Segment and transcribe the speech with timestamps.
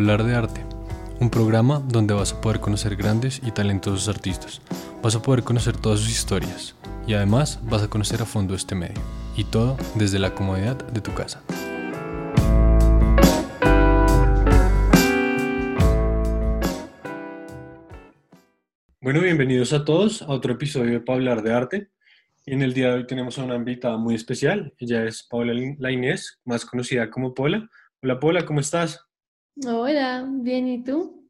[0.00, 0.64] hablar de arte,
[1.20, 4.62] un programa donde vas a poder conocer grandes y talentosos artistas,
[5.02, 6.74] vas a poder conocer todas sus historias
[7.06, 8.98] y además vas a conocer a fondo este medio,
[9.36, 11.42] y todo desde la comodidad de tu casa.
[19.02, 21.90] Bueno, bienvenidos a todos a otro episodio de hablar de arte.
[22.46, 24.72] En el día de hoy tenemos a una invitada muy especial.
[24.78, 27.68] Ella es Paula Lainés, más conocida como Pola.
[28.02, 29.09] Hola Paula, ¿cómo estás?
[29.66, 31.28] Hola, bien, ¿y tú?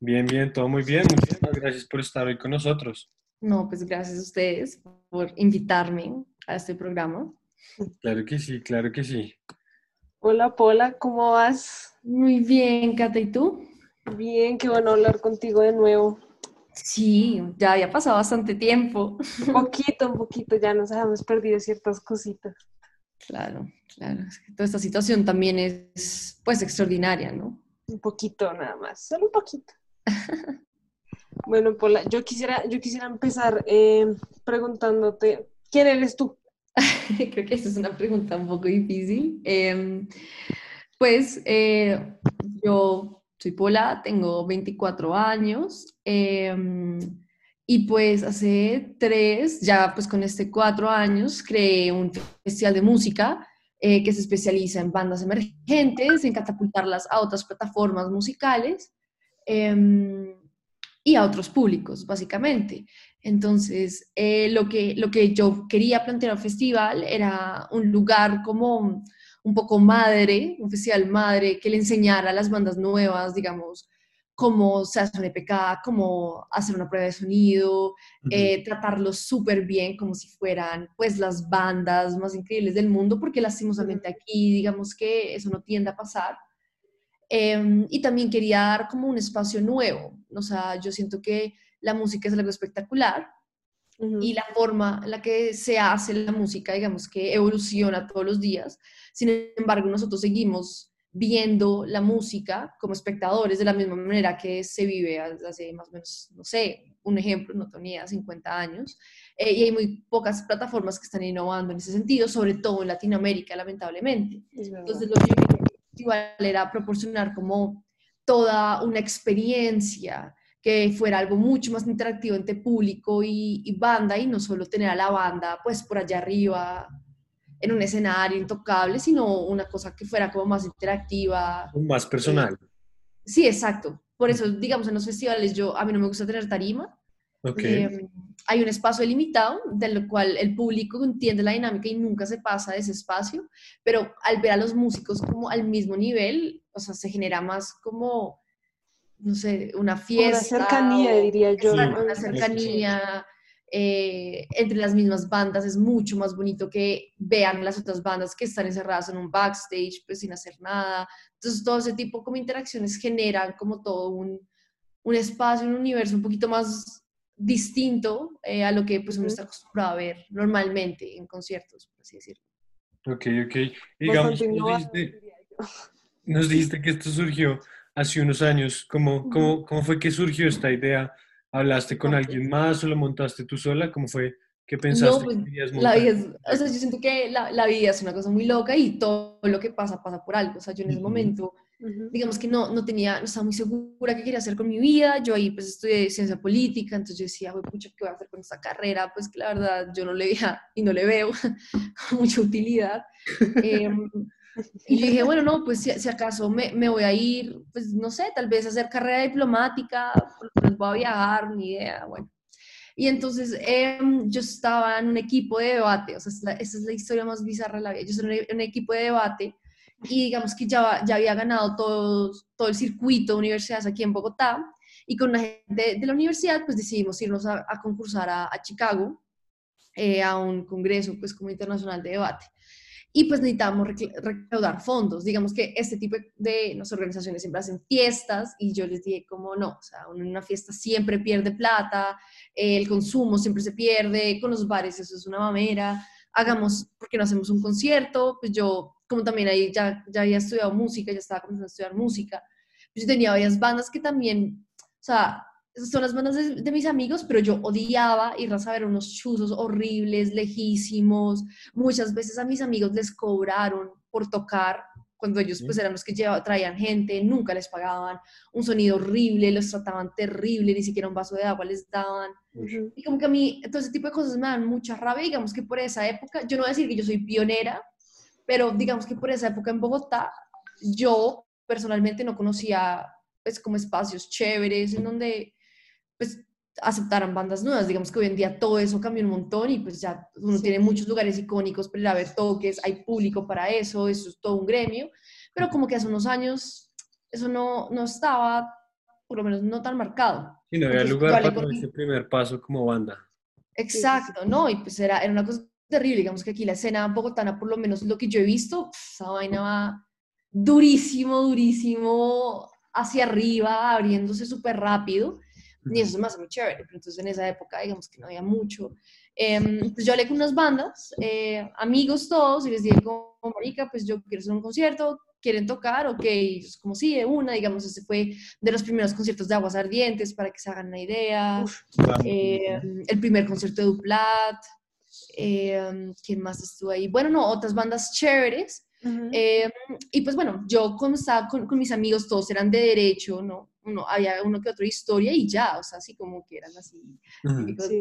[0.00, 1.02] Bien, bien, todo muy bien.
[1.10, 3.10] Muchísimas gracias por estar hoy con nosotros.
[3.40, 7.32] No, pues gracias a ustedes por invitarme a este programa.
[8.02, 9.34] Claro que sí, claro que sí.
[10.18, 11.94] Hola Paula, ¿cómo vas?
[12.02, 13.66] Muy bien, Cata, ¿y tú?
[14.14, 16.18] Bien, qué bueno hablar contigo de nuevo.
[16.74, 19.16] Sí, ya había pasado bastante tiempo.
[19.46, 22.54] Un poquito, un poquito, ya nos habíamos perdido ciertas cositas.
[23.26, 24.20] Claro, claro.
[24.28, 27.58] Es que toda esta situación también es, pues, extraordinaria, ¿no?
[27.90, 29.74] Un poquito nada más, solo un poquito.
[31.46, 34.06] bueno, Paula, yo quisiera, yo quisiera empezar eh,
[34.44, 36.38] preguntándote, ¿quién eres tú?
[37.32, 39.40] Creo que esta es una pregunta un poco difícil.
[39.44, 40.08] Em,
[40.98, 42.14] pues eh,
[42.62, 45.94] yo soy Pola, tengo 24 años.
[46.04, 47.00] Em,
[47.66, 52.10] y pues hace tres, ya pues con este cuatro años, creé un
[52.42, 53.46] festival de música
[53.82, 58.92] eh, que se especializa en bandas emergentes, en catapultarlas a otras plataformas musicales
[59.46, 60.34] em,
[61.02, 62.84] y a otros públicos, básicamente.
[63.22, 69.02] Entonces, eh, lo, que, lo que yo quería plantear al festival era un lugar como
[69.42, 73.89] un poco madre, un festival madre que le enseñara a las bandas nuevas, digamos,
[74.40, 77.94] cómo se hace un EPK, cómo hacer una prueba de sonido,
[78.30, 83.42] eh, tratarlos súper bien como si fueran pues las bandas más increíbles del mundo, porque
[83.42, 86.38] lastimosamente aquí digamos que eso no tiende a pasar.
[87.28, 91.92] Em, y también quería dar como un espacio nuevo, o sea, yo siento que la
[91.92, 93.28] música es algo espectacular
[94.22, 98.40] y la forma en la que se hace la música, digamos que evoluciona todos los
[98.40, 98.78] días.
[99.12, 104.86] Sin embargo, nosotros seguimos viendo la música como espectadores de la misma manera que se
[104.86, 108.98] vive hace más o menos, no sé, un ejemplo, no tenía 50 años,
[109.36, 112.88] eh, y hay muy pocas plataformas que están innovando en ese sentido, sobre todo en
[112.88, 114.42] Latinoamérica, lamentablemente.
[114.52, 115.34] Entonces, lo que
[115.94, 117.84] yo era proporcionar como
[118.24, 124.26] toda una experiencia que fuera algo mucho más interactivo entre público y, y banda, y
[124.26, 126.86] no solo tener a la banda pues por allá arriba
[127.60, 131.70] en un escenario intocable, sino una cosa que fuera como más interactiva.
[131.74, 132.58] Más personal.
[133.24, 134.00] sí, exacto.
[134.16, 136.98] Por eso, digamos, en los festivales yo, a mí no me gusta tener tarima.
[137.42, 137.84] Okay.
[137.84, 138.08] Em,
[138.46, 142.72] hay un espacio limitado del cual el público entiende la dinámica y nunca se pasa
[142.72, 143.48] de ese espacio,
[143.82, 147.72] pero al ver a los músicos como al mismo nivel, o sea, se genera más
[147.74, 148.40] como,
[149.18, 150.56] no sé, una fiesta.
[150.56, 151.72] Una cercanía, diría yo.
[151.72, 153.24] Una cercanía.
[153.72, 158.44] Eh, entre las mismas bandas es mucho más bonito que vean las otras bandas que
[158.44, 161.08] están encerradas en un backstage pues sin hacer nada.
[161.34, 164.40] Entonces todo ese tipo como interacciones generan como todo un,
[165.04, 167.04] un espacio, un universo un poquito más
[167.36, 172.02] distinto eh, a lo que pues uno está acostumbrado a ver normalmente en conciertos, por
[172.02, 172.42] así decirlo.
[173.06, 173.56] Ok, ok.
[173.98, 175.20] Digamos, nos dijiste,
[176.24, 177.60] nos dijiste, que esto surgió
[177.94, 178.84] hace unos años.
[178.84, 181.12] ¿Cómo, cómo, ¿Cómo fue que surgió esta idea
[181.52, 183.90] ¿Hablaste con alguien más o lo montaste tú sola?
[183.90, 184.34] ¿Cómo fue?
[184.66, 187.90] ¿Qué pensaste no, pues, La vida es, o sea, yo siento que la, la, vida
[187.90, 190.58] es una cosa muy loca y todo lo que pasa pasa por algo.
[190.58, 191.54] O sea, yo en ese momento,
[192.12, 195.20] digamos que no, no tenía, no estaba muy segura qué quería hacer con mi vida.
[195.24, 198.38] Yo ahí pues estudié ciencia política, entonces yo decía, pucha, ¿qué voy a hacer con
[198.38, 199.10] esta carrera?
[199.12, 201.30] Pues que la verdad yo no le veía y no le veo
[202.12, 203.02] mucha utilidad.
[203.64, 203.90] eh,
[204.86, 208.10] y yo dije, bueno, no, pues si, acaso me, me, voy a ir, pues no
[208.10, 210.12] sé, tal vez hacer carrera diplomática,
[210.54, 212.30] pues voy a viajar, ni idea, bueno.
[212.96, 216.92] Y entonces em, yo estaba en un equipo de debate, o sea, esa es la
[216.92, 218.02] historia más bizarra de la vida.
[218.02, 219.56] Yo estaba en un equipo de debate
[220.02, 224.12] y digamos que ya, ya había ganado todo, todo el circuito de universidades aquí en
[224.12, 224.64] Bogotá
[225.06, 228.62] y con una gente de la universidad pues decidimos irnos a, a concursar a, a
[228.62, 229.22] Chicago
[229.94, 232.46] eh, a un congreso pues como internacional de debate
[233.12, 233.88] y pues necesitamos
[234.22, 235.24] recaudar fondos.
[235.24, 239.56] Digamos que este tipo de las organizaciones siempre hacen fiestas y yo les dije como
[239.56, 242.18] no, o sea, una fiesta siempre pierde plata,
[242.54, 247.24] el consumo siempre se pierde, con los bares eso es una mamera, hagamos, porque no
[247.24, 248.38] hacemos un concierto?
[248.40, 251.94] Pues yo, como también ahí ya, ya había estudiado música, ya estaba comenzando a estudiar
[251.94, 252.42] música,
[252.94, 255.44] pues yo tenía varias bandas que también, o sea,
[255.74, 260.34] son las bandas de, mis amigos, pero yo odiaba ir a saber unos chuzos horribles,
[260.34, 261.44] lejísimos.
[261.74, 264.84] Muchas veces a mis amigos les cobraron por tocar
[265.16, 268.18] cuando ellos pues eran los que llevaban, traían gente, nunca les pagaban,
[268.54, 272.30] un sonido horrible, los trataban terrible, ni siquiera un vaso de agua les daban.
[272.96, 275.52] Y como que a mí todo ese tipo de cosas me dan mucha rabia, digamos
[275.52, 277.82] que por esa época, yo no voy a decir que yo soy pionera,
[278.46, 280.32] pero digamos que por esa época en Bogotá,
[280.80, 283.06] yo personalmente no conocía
[283.42, 285.54] pues como espacios chéveres en donde
[286.20, 286.38] pues
[286.82, 287.88] aceptaran bandas nuevas.
[287.88, 290.78] Digamos que hoy en día todo eso cambió un montón y pues ya uno tiene
[290.78, 294.56] muchos lugares icónicos para ir a ver toques, hay público para eso, eso es todo
[294.56, 295.10] un gremio,
[295.54, 296.92] pero como que hace unos años
[297.30, 298.70] eso no, no estaba,
[299.26, 300.58] por lo menos no tan marcado.
[300.70, 303.18] Sí, no había lugar para ese primer paso como banda.
[303.74, 304.68] Exacto, ¿no?
[304.68, 307.78] Y pues era, era una cosa terrible, digamos que aquí la escena bogotana, por lo
[307.78, 310.06] menos lo que yo he visto, esa vaina va
[310.50, 315.40] durísimo, durísimo hacia arriba, abriéndose súper rápido.
[315.86, 316.84] Y eso es más muy chévere.
[316.84, 318.92] Pero entonces en esa época, digamos que no había mucho.
[319.34, 323.88] Eh, pues yo hablé con unas bandas, eh, amigos todos, y les dije como, marica,
[323.90, 326.06] pues yo quiero hacer un concierto, ¿quieren tocar?
[326.08, 329.74] Ok, es como sí, de una, digamos, ese fue de los primeros conciertos de Aguas
[329.74, 331.64] Ardientes, para que se hagan una idea.
[332.24, 334.62] Eh, el primer concierto de Duplat.
[335.36, 337.08] Eh, ¿Quién más estuvo ahí?
[337.08, 338.86] Bueno, no, otras bandas chéveres.
[340.12, 343.69] y pues bueno, yo estaba con, con, mis amigos, todos eran de derecho, ¿no?
[343.84, 346.98] Uno, había uno que otro historia y ya, o sea, así como que eran así,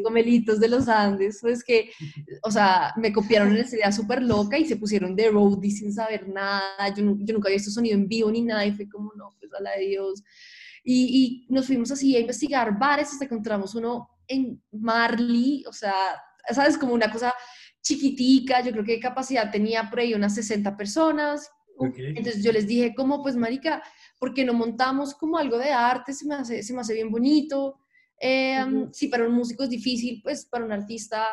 [0.03, 1.91] comelitos de los Andes, pues que,
[2.43, 5.93] o sea, me copiaron en esa idea súper loca y se pusieron de roadie sin
[5.93, 9.13] saber nada, yo, yo, nunca había visto sonido en vivo ni nada y fue como,
[9.15, 10.23] no, pues a la de Dios.
[10.83, 15.73] Y, y nos fuimos así a investigar bares hasta que encontramos uno en Marley, o
[15.73, 15.93] sea,
[16.53, 17.33] sabes, como una cosa
[17.81, 21.49] chiquitica, yo creo que capacidad tenía por ahí unas 60 personas.
[21.79, 23.81] Entonces yo les dije, como, pues, marica,
[24.19, 27.79] porque no montamos como algo de arte, se me hace, se me hace bien bonito.
[28.21, 31.25] Eh, Sí, para un músico es difícil, pues para un artista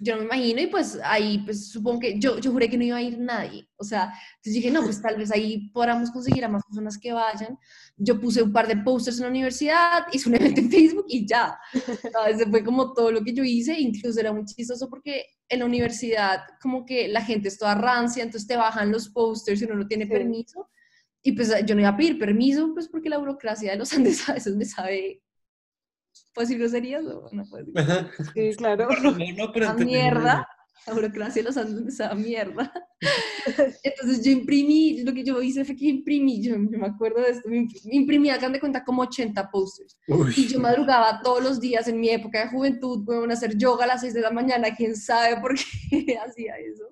[0.00, 2.84] yo no me imagino y pues ahí pues supongo que yo, yo juré que no
[2.84, 6.44] iba a ir nadie, o sea, entonces dije, no, pues tal vez ahí podamos conseguir
[6.44, 7.58] a más personas que vayan.
[7.96, 11.26] Yo puse un par de posters en la universidad, hice un evento en Facebook y
[11.26, 11.58] ya.
[12.28, 15.66] Ese fue como todo lo que yo hice, incluso era muy chistoso porque en la
[15.66, 19.76] universidad como que la gente es toda rancia, entonces te bajan los posters y uno
[19.76, 20.68] no tiene permiso.
[21.22, 24.28] Y pues yo no iba a pedir permiso, pues porque la burocracia de los Andes
[24.28, 25.22] a veces me sabe.
[26.34, 28.10] ¿Puedo decir groserías o no puedo decir?
[28.34, 28.88] Sí, claro.
[29.02, 30.46] No, no, pero mierda.
[30.86, 32.72] La burocracia de los Andes me sabe mierda.
[33.82, 37.48] Entonces yo imprimí, lo que yo hice fue que imprimí, yo, me acuerdo de esto,
[37.90, 39.98] imprimí, hagan de cuenta, como 80 posters.
[40.36, 43.88] Y yo madrugaba todos los días en mi época de juventud, a hacer yoga a
[43.88, 46.84] las 6 de la mañana, quién sabe por qué hacía eso.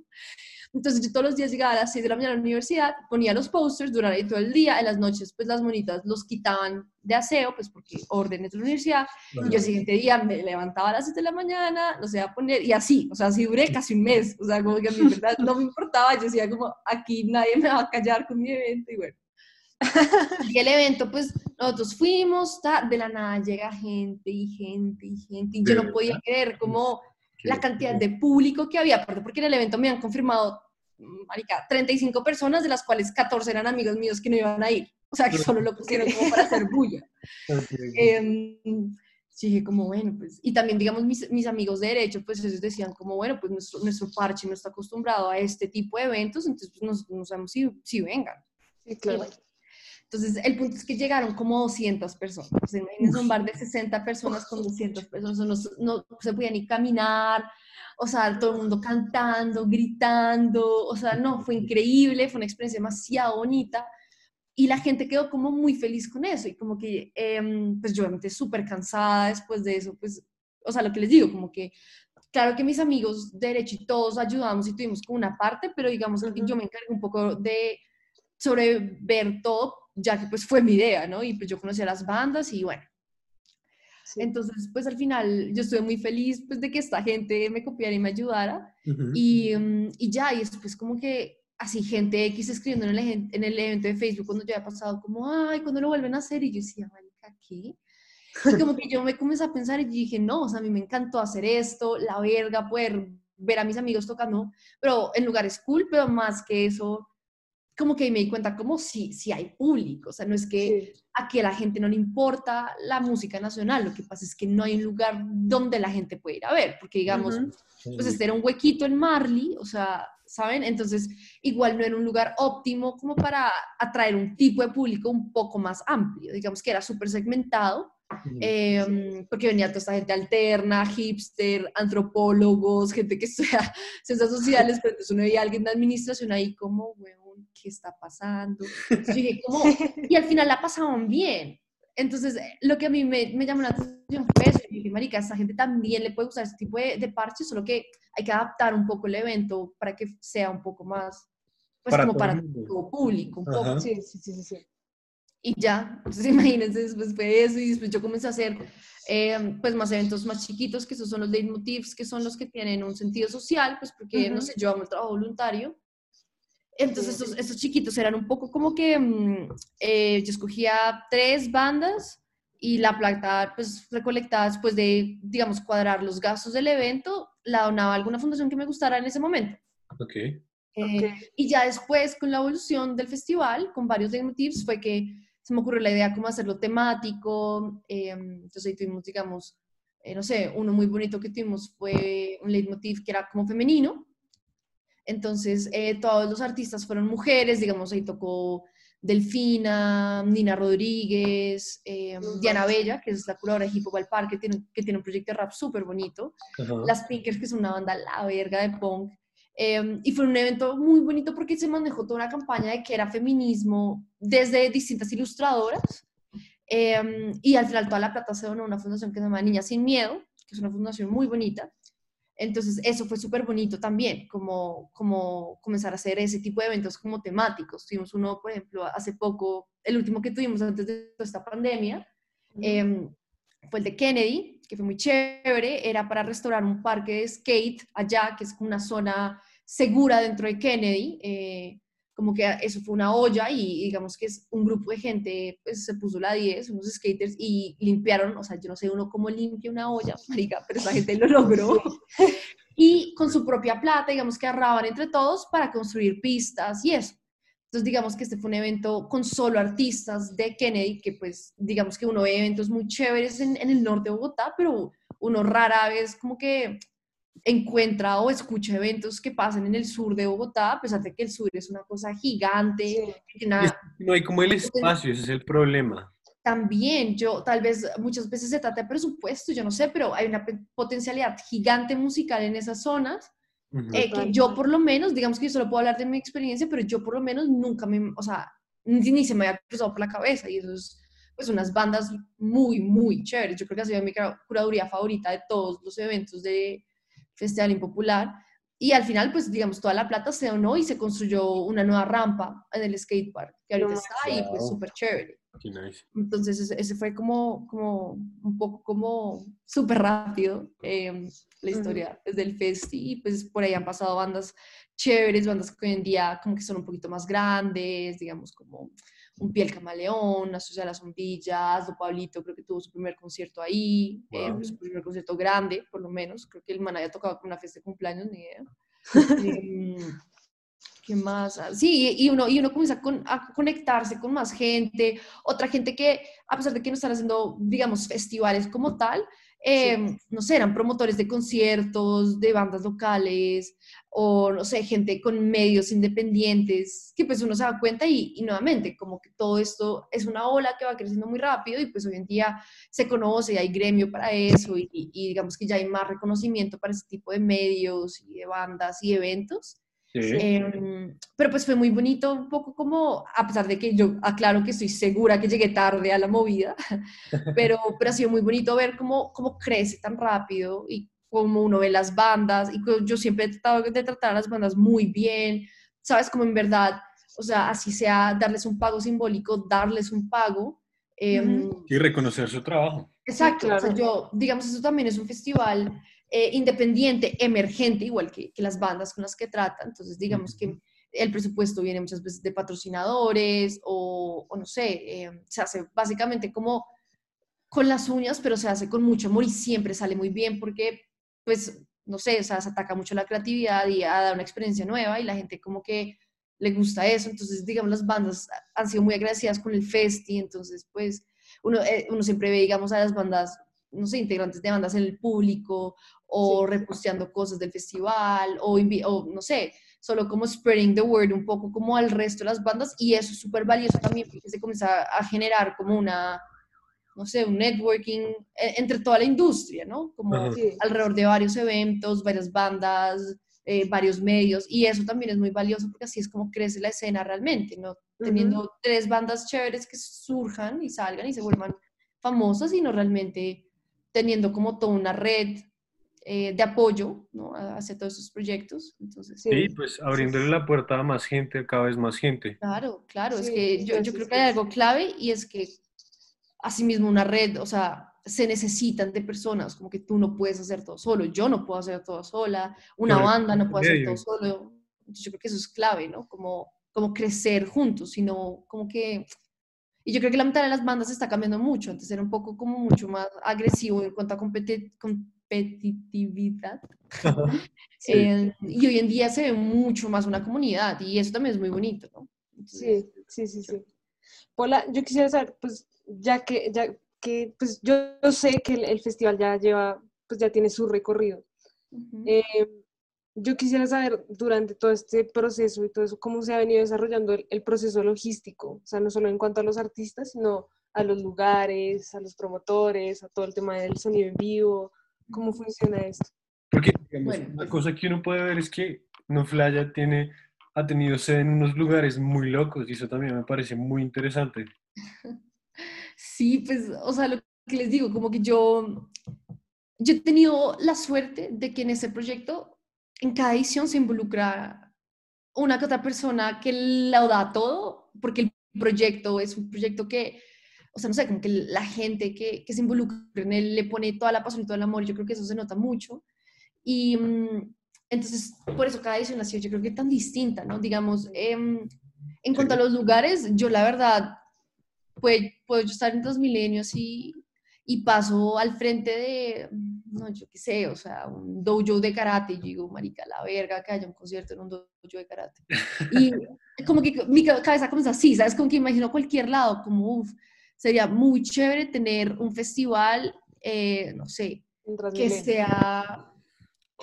[0.77, 2.95] Entonces yo todos los días llegaba a las 6 de la mañana a la universidad,
[3.09, 6.91] ponía los posters, ahí todo el día, en las noches pues las monitas los quitaban
[7.01, 10.91] de aseo, pues porque órdenes de la universidad, y yo el siguiente día me levantaba
[10.91, 13.47] a las 7 de la mañana, no sé, a poner, y así, o sea, así
[13.47, 16.23] duré casi un mes, o sea, como que a mí verdad no me importaba, yo
[16.23, 19.17] decía como, aquí nadie me va a callar con mi evento, y bueno.
[20.51, 25.59] y el evento, pues nosotros fuimos, de la nada llega gente y gente y gente,
[25.59, 27.01] y yo no podía creer como
[27.45, 30.61] la cantidad de público que había, porque en el evento me han confirmado
[30.99, 34.89] marica, 35 personas, de las cuales 14 eran amigos míos que no iban a ir.
[35.09, 37.09] O sea, que solo lo pusieron como para hacer bulla.
[37.99, 38.61] Eh,
[39.45, 42.93] dije como, bueno, pues, y también, digamos, mis, mis, amigos de derecho, pues ellos decían
[42.93, 46.73] como, bueno, pues nuestro, nuestro parche no está acostumbrado a este tipo de eventos, entonces
[46.79, 48.37] pues no, sabemos si, si vengan.
[48.87, 49.27] Sí, claro.
[50.05, 52.51] entonces, el punto es que llegaron como 200 personas.
[52.73, 55.39] imagínense un bar de 60 personas con 200 personas,
[55.79, 57.45] no, no, se podía ni caminar,
[57.99, 62.79] o sea, todo el mundo cantando, gritando, o sea, no, fue increíble, fue una experiencia
[62.79, 63.87] demasiado bonita
[64.55, 68.03] y la gente quedó como muy feliz con eso y como que, em, pues yo
[68.03, 70.25] obviamente súper cansada después de eso, pues,
[70.65, 71.73] o sea, lo que les digo, como que,
[72.33, 75.91] claro que mis amigos de derecho y todos ayudamos y tuvimos como una parte, pero
[75.91, 77.79] digamos que yo me encargué un poco de
[78.39, 81.23] sobrever todo, ya que pues fue mi idea, ¿no?
[81.23, 82.83] Y pues yo conocí a las bandas y bueno,
[84.17, 87.95] entonces, pues al final yo estuve muy feliz pues, de que esta gente me copiara
[87.95, 88.73] y me ayudara.
[89.15, 93.45] y, mm, y, ya, y después como que así gente X escribiendo en el, en
[93.45, 96.45] el evento de Facebook cuando yo había pasado como, ay, cuando lo vuelven a hacer?
[96.45, 97.77] Y yo decía, marica, ¿qué?
[98.45, 100.71] Y como que yo me comencé a pensar y dije, no, o sea, a mí
[100.71, 103.09] me encantó hacer esto, la verga, poder
[103.39, 107.09] ver a mis amigos tocando, pero en lugares cool, pero más que eso,
[107.77, 110.95] como que me di cuenta como si, si hay público, o sea, no es que
[111.13, 114.47] aquí a la gente no le importa la música nacional, lo que pasa es que
[114.47, 117.39] no hay un lugar donde la gente puede ir a ver, porque digamos,
[117.85, 120.63] pues este era un huequito en Marley, o sea, ¿saben?
[120.63, 121.09] Entonces,
[121.43, 125.59] igual no era un lugar óptimo como para atraer un tipo de público un poco
[125.59, 127.93] más amplio, digamos que era súper segmentado,
[128.41, 133.73] Em, porque venía toda esta gente alterna, hipster, antropólogos, gente que estudia
[134.05, 137.97] ciencias sociales, pero entonces uno veía a alguien de administración ahí como, weón, ¿qué está
[137.99, 138.65] pasando?
[140.09, 141.59] y al final la pasaban bien.
[141.97, 144.61] Entonces, lo que a mí me, me llamó la atención fue eso.
[144.69, 147.49] Y dije, marica, a esta gente también le puede gustar este tipo de, de parches,
[147.49, 147.87] solo que
[148.17, 151.27] hay que adaptar un poco el evento para que sea un poco más,
[151.83, 153.81] pues como para todo público, un poco.
[153.81, 154.67] Sí, sí, sí, sí.
[155.47, 158.59] Y ya, entonces imagínense, después fue eso y después yo comencé a hacer
[159.09, 162.47] eh, pues más eventos más chiquitos, que esos son los leitmotivs, que son los que
[162.47, 165.79] tienen un sentido social, pues porque, no sé, yo amo el trabajo voluntario.
[166.77, 169.49] Entonces estos, estos chiquitos eran un poco como que mm,
[169.79, 172.21] eh, yo escogía tres bandas
[172.59, 177.93] y la plata pues recolectada después de, digamos, cuadrar los gastos del evento, la donaba
[177.93, 179.57] a alguna fundación que me gustara en ese momento.
[180.01, 180.17] Ok.
[180.75, 185.55] Eh, y ya después, con la evolución del festival, con varios leitmotivs, fue que se
[185.55, 187.85] me ocurrió la idea como hacerlo temático.
[187.87, 189.57] Eh, entonces ahí tuvimos, digamos,
[190.03, 194.09] eh, no sé, uno muy bonito que tuvimos fue un leitmotiv que era como femenino.
[195.05, 198.65] Entonces eh, todos los artistas fueron mujeres, digamos, ahí tocó
[199.01, 201.81] Delfina, Nina Rodríguez,
[202.41, 204.99] Diana Bella, que es la curadora de Hip Hop al Parque, que tiene, que tiene
[204.99, 206.35] un proyecto de rap súper bonito.
[206.89, 209.13] Las Pinkers, que es una banda la verga de punk.
[209.59, 212.93] Em, y fue un evento muy bonito porque se manejó toda una campaña de que
[212.93, 216.07] era feminismo desde distintas ilustradoras.
[216.67, 219.41] Em, y al final toda la plata se donó a una fundación que se llama
[219.41, 221.73] Niñas Sin Miedo, que es una fundación muy bonita.
[222.37, 226.99] Entonces eso fue súper bonito también, como, como comenzar a hacer ese tipo de eventos
[226.99, 227.87] como temáticos.
[227.87, 232.07] Tuvimos uno, por ejemplo, hace poco, el último que tuvimos antes de esta pandemia,
[232.61, 233.09] em,
[233.71, 237.83] fue el de Kennedy, que fue muy chévere, era para restaurar un parque de skate
[237.95, 241.81] allá, que es una zona segura dentro de Kennedy, eh,
[242.15, 245.85] como que eso fue una olla y digamos que es un grupo de gente, pues
[245.85, 249.29] se puso la 10, unos skaters y limpiaron, o sea, yo no sé uno cómo
[249.29, 251.83] limpia una olla, marica, pero esa gente lo logró.
[252.75, 257.15] Y con su propia plata, digamos que ahorraban entre todos para construir pistas y eso.
[257.77, 261.99] Entonces, digamos que este fue un evento con solo artistas de Kennedy, que pues, digamos
[261.99, 265.91] que uno ve eventos muy chéveres en, en el norte de Bogotá, pero uno rara
[265.91, 266.79] vez como que
[267.45, 271.25] encuentra o escucha eventos que pasan en el sur de Bogotá, a pesar de que
[271.25, 273.23] el sur es una cosa gigante.
[273.99, 276.11] no hay como el espacio, ese es el problema.
[276.43, 280.29] También yo, tal vez muchas veces se trata de presupuesto, yo no sé, pero hay
[280.29, 283.31] una potencialidad gigante musical en esas zonas.
[283.93, 286.67] Eh, que yo por lo menos, digamos que yo solo puedo hablar de mi experiencia,
[286.71, 288.51] pero yo por lo menos nunca me, o sea,
[288.85, 291.03] ni, se me había cruzado por la cabeza y eso es
[291.35, 293.61] pues unas bandas muy, muy chéveres.
[293.61, 294.13] Yo creo que ha sido mi
[294.49, 296.83] curaduría favorita de todos los eventos de,
[297.37, 298.33] Festival Impopular.
[298.79, 302.05] Y al final, pues digamos, toda la plata se donó y se construyó una nueva
[302.05, 305.39] rampa en el skatepark, que ahorita está ahí, pues súper chévere.
[306.15, 311.29] Entonces, ese, fue como, como un poco como súper rápido em,
[311.63, 314.55] la historia desde el festi y pues por ahí han pasado bandas
[314.97, 318.91] chéveres, bandas que hoy en día como que son un poquito más grandes, digamos como
[319.39, 323.17] un Piel Camaleón, una Sociedad de las Sombrillas, Do Pablito creo que tuvo su primer
[323.17, 326.97] concierto ahí, eh, pues, su primer concierto grande, por lo menos, creo que el man
[326.97, 328.65] había tocado con una fiesta de cumpleaños, ni idea.
[331.07, 331.59] ¿Qué más?
[331.59, 336.21] Ah, sí, y uno, y uno comienza a conectarse con más gente, otra gente que,
[336.49, 339.25] a pesar de que no están haciendo, digamos, festivales como tal,
[339.69, 343.77] Em, no sé, eran promotores de conciertos, de bandas locales,
[344.11, 348.97] o no sé, gente con medios independientes, que pues uno se da cuenta y, nuevamente,
[348.97, 352.15] como que todo esto es una ola que va creciendo muy rápido y pues hoy
[352.15, 355.87] en día se conoce y hay gremio para eso y, y digamos que ya hay
[355.87, 359.81] más reconocimiento para ese tipo de medios y de bandas y eventos.
[360.19, 364.65] Em, pero pues fue muy bonito, un poco como, a pesar de que yo aclaro
[364.65, 366.75] que estoy segura que llegué tarde a la movida,
[367.57, 371.79] pero, pero ha sido muy bonito ver cómo, cómo crece tan rápido y cómo uno
[371.79, 372.71] ve las bandas.
[372.73, 375.67] Y yo siempre he tratado de tratar a las bandas muy bien,
[376.01, 376.31] ¿sabes?
[376.31, 377.01] Como en verdad,
[377.37, 380.83] o sea, así sea darles un pago simbólico, darles un pago.
[381.17, 383.11] Em, y reconocer su trabajo.
[383.25, 388.53] Exacto, o sea, yo, digamos, eso también es un festival eh, independiente, emergente, igual que,
[388.53, 389.85] que, las bandas con las que trata.
[389.85, 390.79] Entonces, digamos que
[391.13, 396.53] el presupuesto viene muchas veces de patrocinadores o, o no sé, eh, se hace básicamente
[396.53, 396.85] como
[397.69, 401.03] con las uñas, pero se hace con mucho amor y siempre sale muy bien porque,
[401.45, 404.85] pues, no sé, o sea, se ataca mucho la creatividad y a dar una experiencia
[404.85, 406.19] nueva y la gente como que
[406.59, 407.29] le gusta eso.
[407.29, 411.25] Entonces, digamos, las bandas han sido muy agradecidas con el festi, entonces, pues,
[411.63, 413.59] uno, eh, uno siempre ve, digamos, a las bandas
[413.93, 419.27] no sé, integrantes de bandas en el público o reposteando cosas del festival o, o,
[419.33, 422.95] no sé, solo como spreading the word un poco como al resto de las bandas
[422.99, 426.41] y eso es súper valioso también porque se comienza a generar como una,
[427.17, 430.13] no sé, un networking eh, entre toda la industria, ¿no?
[430.15, 430.35] Como
[430.81, 435.89] alrededor de varios eventos, varias bandas, eh, varios medios, y eso también es muy valioso
[435.91, 437.97] porque así es como crece la escena realmente, ¿no?
[438.19, 441.75] Teniendo tres bandas chéveres que surjan y salgan y se vuelvan
[442.21, 443.66] famosas, sino realmente
[444.17, 445.59] teniendo como toda una red
[446.25, 447.53] eh, de apoyo ¿no?
[447.55, 448.97] hacia todos esos proyectos.
[448.99, 452.57] Entonces, sí, pues abriéndole la puerta a más gente, cada vez más gente.
[452.57, 455.69] Claro, claro, es que yo, yo creo que hay algo clave y es que
[456.63, 460.83] asimismo una red, o sea, se necesitan de personas, como que tú no puedes hacer
[460.83, 464.73] todo solo, yo no puedo hacer todo sola, una banda no puede hacer todo solo.
[465.09, 466.27] yo creo que eso es clave, ¿no?
[466.27, 469.27] Como, como crecer juntos, sino como que...
[470.09, 472.31] Y yo creo que la mitad de las bandas está cambiando mucho, antes era un
[472.31, 476.81] poco como mucho más agresivo en cuanto a competitividad.
[478.09, 481.61] Eh, y hoy en día se ve mucho más una comunidad y eso también es
[481.61, 482.29] muy bonito, ¿no?
[482.65, 483.83] sí, sí, sí, sí.
[484.55, 487.97] Paula, yo quisiera saber, pues, ya que, ya que, pues, yo,
[488.31, 491.43] sé que el, festival ya lleva, pues, ya tiene su recorrido.
[492.27, 492.45] Eh,
[493.37, 497.35] yo quisiera saber durante todo este proceso y todo eso, cómo se ha venido desarrollando
[497.35, 501.05] el, el, proceso logístico, o sea, no solo en cuanto a los artistas, sino a
[501.05, 504.93] los lugares, a los promotores, a todo el tema del sonido en vivo,
[505.31, 506.27] ¿Cómo funciona esto?
[506.71, 510.33] Porque, digamos, una pues cosa que uno puede ver es que No Flaya tiene,
[510.75, 514.67] ha tenido sede en unos lugares muy locos y eso también me parece muy interesante.
[516.19, 519.11] Sí, pues, o sea, lo que les digo, como que yo,
[519.99, 522.76] yo he tenido la suerte de que en ese proyecto,
[523.21, 524.93] en cada edición se involucra
[525.55, 530.41] una que otra persona que lo da todo, porque el proyecto es un proyecto que
[530.97, 533.85] o sea, no sé, como que la gente que, que, se involucra en él le
[533.85, 536.25] pone toda la pasión y todo el amor, yo creo que eso se nota mucho.
[536.83, 537.75] Y mm,
[538.09, 540.79] entonces, por eso cada edición ha sido, yo creo que tan distinta, ¿no?
[540.79, 541.87] Digamos, em,
[542.43, 544.39] en cuanto a los lugares, yo la verdad,
[545.21, 547.35] pues, puedo yo estar en dos milenios y,
[547.85, 549.69] y paso al frente de,
[550.11, 553.83] no, yo qué sé, o sea, un dojo de karate, y digo, marica, la verga,
[553.83, 555.63] que haya un concierto en un dojo de karate.
[556.13, 556.33] Y
[556.87, 558.55] como que mi cabeza comienza así, ¿sabes?
[558.55, 560.33] Como que imagino cualquier lado, como, uff,
[560.77, 564.65] sería muy chévere tener un festival, eh, no sé,
[565.15, 566.33] que sea,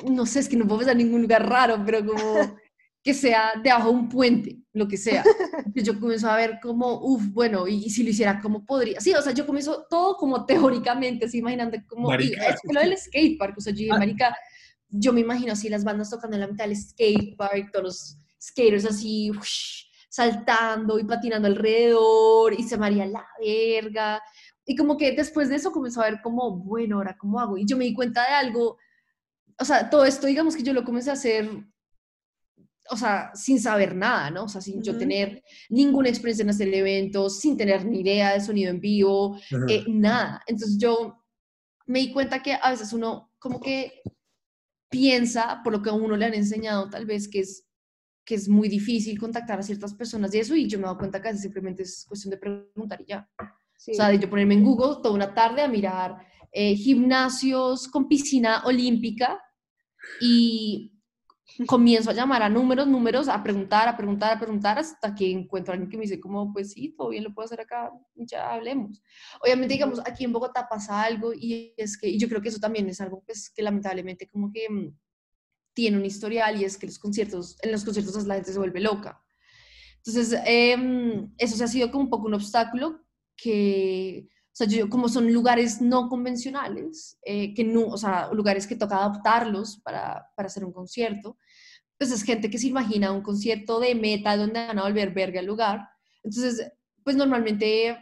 [0.06, 2.58] no sé, es que no puedo pensar en ningún lugar raro, pero como
[3.04, 5.24] que sea debajo de un puente, lo que sea.
[5.76, 9.02] Yo comienzo a ver como, uff, bueno, y, si lo hiciera, ¿cómo podría?
[9.02, 12.32] Sí, o sea, yo comienzo todo como teóricamente, así imaginando como, es
[12.72, 13.98] lo del skatepark, o sea, yo, ah.
[14.00, 14.36] marica,
[14.90, 18.86] yo me imagino así las bandas tocando en la mitad del skatepark, todos los skaters
[18.86, 19.32] así,
[20.10, 24.22] saltando y patinando alrededor y se maría la verga.
[24.66, 27.58] Y como que después de eso comenzó a ver como, bueno, ahora cómo hago.
[27.58, 28.78] Y yo me di cuenta de algo,
[29.60, 31.50] o sea, todo esto, digamos que yo lo comencé a hacer,
[32.90, 34.44] o sea, sin saber nada, ¿no?
[34.46, 38.42] O sea, sin yo tener ninguna experiencia en hacer eventos, sin tener ni idea de
[38.42, 39.38] sonido en vivo,
[39.70, 40.42] eh, nada.
[40.48, 41.24] Entonces yo
[41.86, 44.02] me di cuenta que a veces uno como que
[44.90, 47.66] piensa, por lo que a uno le han enseñado, tal vez que es
[48.26, 50.98] que es muy difícil contactar a ciertas personas y eso, y yo me he dado
[50.98, 53.30] cuenta que simplemente es cuestión de preguntar y ya.
[53.38, 56.16] O sea, de yo ponerme en Google toda una tarde a mirar
[56.52, 59.42] eh, gimnasios con piscina olímpica
[60.22, 60.93] y
[61.68, 65.72] comienzo a llamar a números, números, a preguntar, a preguntar, a preguntar, hasta que encuentro
[65.72, 68.54] a alguien que me dice como, pues sí, todo bien, lo puedo hacer acá, ya
[68.54, 69.02] hablemos.
[69.42, 72.60] Obviamente, digamos, aquí en Bogotá pasa algo y es que, y yo creo que eso
[72.60, 74.98] también es algo pues, que lamentablemente como que mm,
[75.74, 78.80] tiene un historial y es que los conciertos, en los conciertos la gente se vuelve
[78.80, 79.24] loca.
[79.98, 83.02] Entonces, eh, eso se ha sido como un poco un obstáculo
[83.36, 88.76] que, sea, yo, como son lugares no convencionales, eh, que no, o sea, lugares que
[88.76, 91.38] toca adaptarlos para, para hacer un concierto,
[91.98, 95.40] pues es gente que se imagina un concierto de meta donde van a volver verga
[95.40, 95.88] el lugar.
[96.24, 96.72] Entonces,
[97.04, 97.98] pues normalmente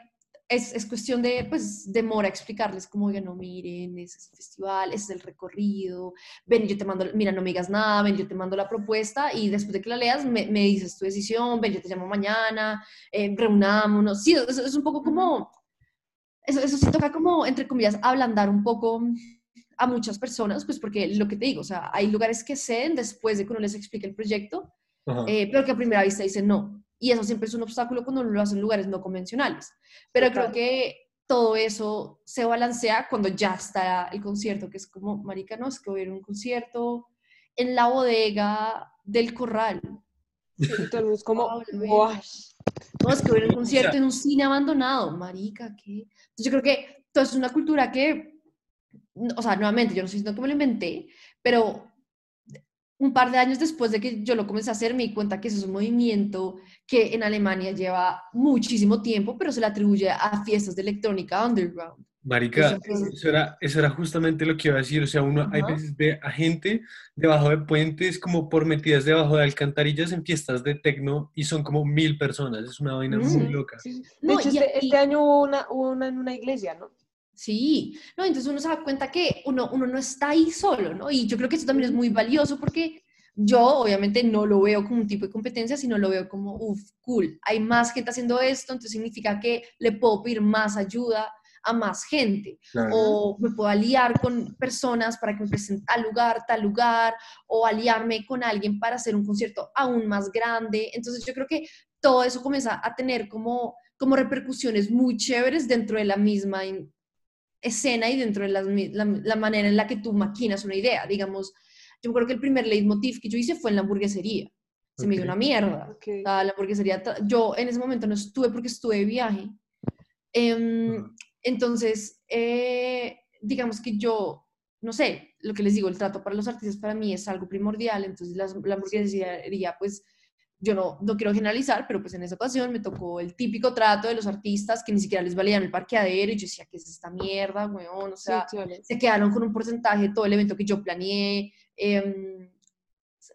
[0.52, 4.94] es, es, cuestión de, pues, demora explicarles como, oigan, no, miren, ese es el festival,
[4.94, 6.14] ese es el recorrido,
[6.46, 9.34] ven, yo te mando, mira, no me digas nada, ven, yo te mando la propuesta
[9.34, 12.06] y después de que la leas me, me dices tu decisión, ven, yo te llamo
[12.06, 14.24] mañana, eh, reunámonos.
[14.24, 15.50] Sí, es, es un poco como,
[16.46, 19.02] eso, eso sí toca como, entre comillas, ablandar un poco
[19.78, 22.96] a muchas personas, pues porque lo que te digo, o sea, hay lugares que ceden
[22.96, 24.74] después de que uno les explique el proyecto,
[25.28, 26.84] eh, pero que a primera vista dicen no.
[27.00, 29.74] Y eso siempre es un obstáculo cuando uno lo hace en lugares no convencionales.
[30.12, 35.18] Pero creo que todo eso se balancea cuando ya está el concierto, que es como,
[35.24, 37.08] marica, no, es que voy a ir a un concierto
[37.56, 39.82] en la bodega del corral.
[40.60, 42.12] Sí, todo es como, No,
[43.10, 46.02] es que voy a un concierto en un cine abandonado, marica, ¿qué?
[46.02, 48.40] Entonces yo creo que todo es una cultura que,
[49.36, 51.08] o sea, nuevamente, yo no sé si que me lo inventé,
[51.42, 51.92] pero
[53.02, 55.42] un par de años después de que yo lo comencé a hacer, me di cuenta
[55.42, 60.10] que eso es un movimiento que en Alemania lleva muchísimo tiempo, pero se le atribuye
[60.10, 62.06] a fiestas de electrónica underground.
[62.24, 62.80] Marica,
[63.12, 65.02] eso, era, eso era justamente lo que iba a decir.
[65.02, 66.84] O sea, uno hay veces ve a gente
[67.16, 71.64] debajo de puentes, como por metidas debajo de alcantarillas en fiestas de tecno y son
[71.64, 72.64] como mil personas.
[72.64, 73.78] Es una vaina muy loca.
[73.84, 76.92] De hecho, este, este, año hubo una, una en una iglesia, ¿no?
[77.34, 81.10] Sí, no, entonces uno se da cuenta que uno, uno no está ahí solo, ¿no?
[81.10, 83.04] Y yo creo que eso también es muy valioso porque
[83.34, 86.92] yo obviamente no lo veo como un tipo de competencia, sino lo veo como, uff,
[87.02, 91.32] cool, hay más gente haciendo esto, entonces significa que le puedo pedir más ayuda
[91.64, 92.60] a más gente
[92.92, 97.14] o me puedo aliar con personas para que me presenten tal lugar, tal lugar
[97.48, 100.90] o aliarme con alguien para hacer un concierto aún más grande.
[100.94, 101.68] Entonces yo creo que
[102.00, 106.62] todo eso comienza a tener como, como repercusiones muy chéveres dentro de la misma
[107.62, 111.06] escena y dentro de la, manera en la que tú maquinas una idea.
[111.06, 111.54] Digamos,
[112.02, 114.50] yo creo que el primer leitmotiv que yo hice fue en la hamburguesería.
[114.98, 115.96] Se me dio una mierda.
[116.24, 119.50] la hamburguesería, yo en ese momento no estuve porque estuve de viaje.
[120.34, 124.48] Em, entonces, eh, digamos que yo,
[124.82, 127.48] no sé, lo que les digo, el trato para los artistas para mí es algo
[127.48, 128.04] primordial.
[128.04, 130.04] Entonces, la, la hamburguesería, pues,
[130.62, 134.08] yo no, no quiero generalizar, pero pues en esa ocasión me tocó el típico trato
[134.08, 136.88] de los artistas que ni siquiera les valían el parqueadero y yo decía, ¿qué es
[136.88, 138.14] esta mierda, weón?
[138.14, 138.46] O sea,
[138.84, 141.52] se quedaron con un porcentaje de todo el evento que yo planeé.
[141.76, 142.52] Em,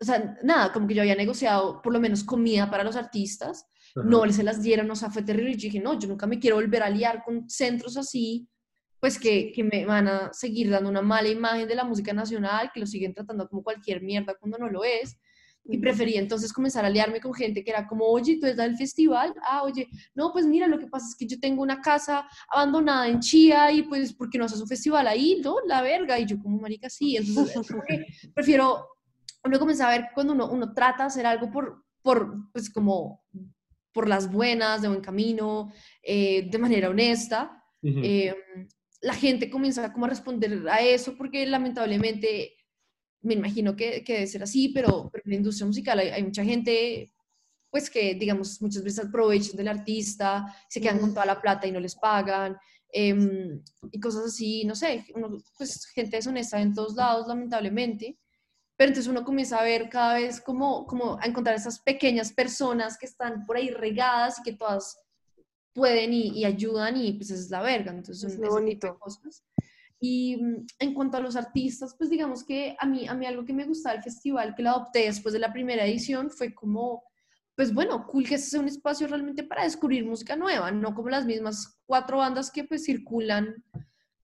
[0.01, 3.67] o sea, nada, como que yo había negociado por lo menos comida para los artistas,
[4.05, 5.53] no se las dieron, o sea, fue terrible.
[5.53, 8.49] Y yo dije, no, yo nunca me quiero volver a liar con centros así,
[9.01, 12.71] pues que, que me van a seguir dando una mala imagen de la música nacional,
[12.73, 15.17] que lo siguen tratando como cualquier mierda cuando no lo es.
[15.69, 18.77] Y prefería entonces comenzar a aliarme con gente que era como, oye, tú eres del
[18.77, 22.29] festival, ah, oye, no, pues mira, lo que pasa es que yo tengo una casa
[22.53, 25.41] abandonada en Chía y pues, ¿por qué no haces un festival ahí?
[25.43, 27.57] No, la verga, y yo como, marica, sí, entonces
[28.35, 28.87] prefiero,
[29.43, 33.25] uno comienza a ver cuando uno, uno trata de hacer algo por, por, pues como,
[33.97, 38.35] por las buenas, de buen camino, eh, de manera honesta, eh,
[39.01, 42.53] la gente comienza como a responder a eso porque lamentablemente
[43.23, 47.11] me imagino que, que, debe ser así, pero, en la industria musical hay, mucha gente,
[47.71, 51.73] pues que, digamos, muchas veces aprovechan del artista, se quedan con toda la plata y
[51.73, 52.55] no les pagan,
[52.93, 55.07] em, y cosas así, no sé,
[55.57, 58.19] pues gente deshonesta en todos lados, lamentablemente.
[58.77, 62.99] Pero entonces uno comienza a ver cada vez como, como a encontrar esas pequeñas personas
[62.99, 64.99] que están por ahí regadas y que todas
[65.73, 67.93] pueden y, ayudan y pues es la verga.
[67.93, 68.99] Entonces, es bonito.
[68.99, 69.45] Cosas.
[70.01, 73.45] Y mm, en cuanto a los artistas, pues digamos que a mí, a mí algo
[73.45, 77.03] que me gustaba del festival, que lo adopté después de la primera edición, fue como,
[77.55, 81.09] pues bueno, cool que este sea un espacio realmente para descubrir música nueva, no como
[81.09, 83.65] las mismas cuatro bandas que pues circulan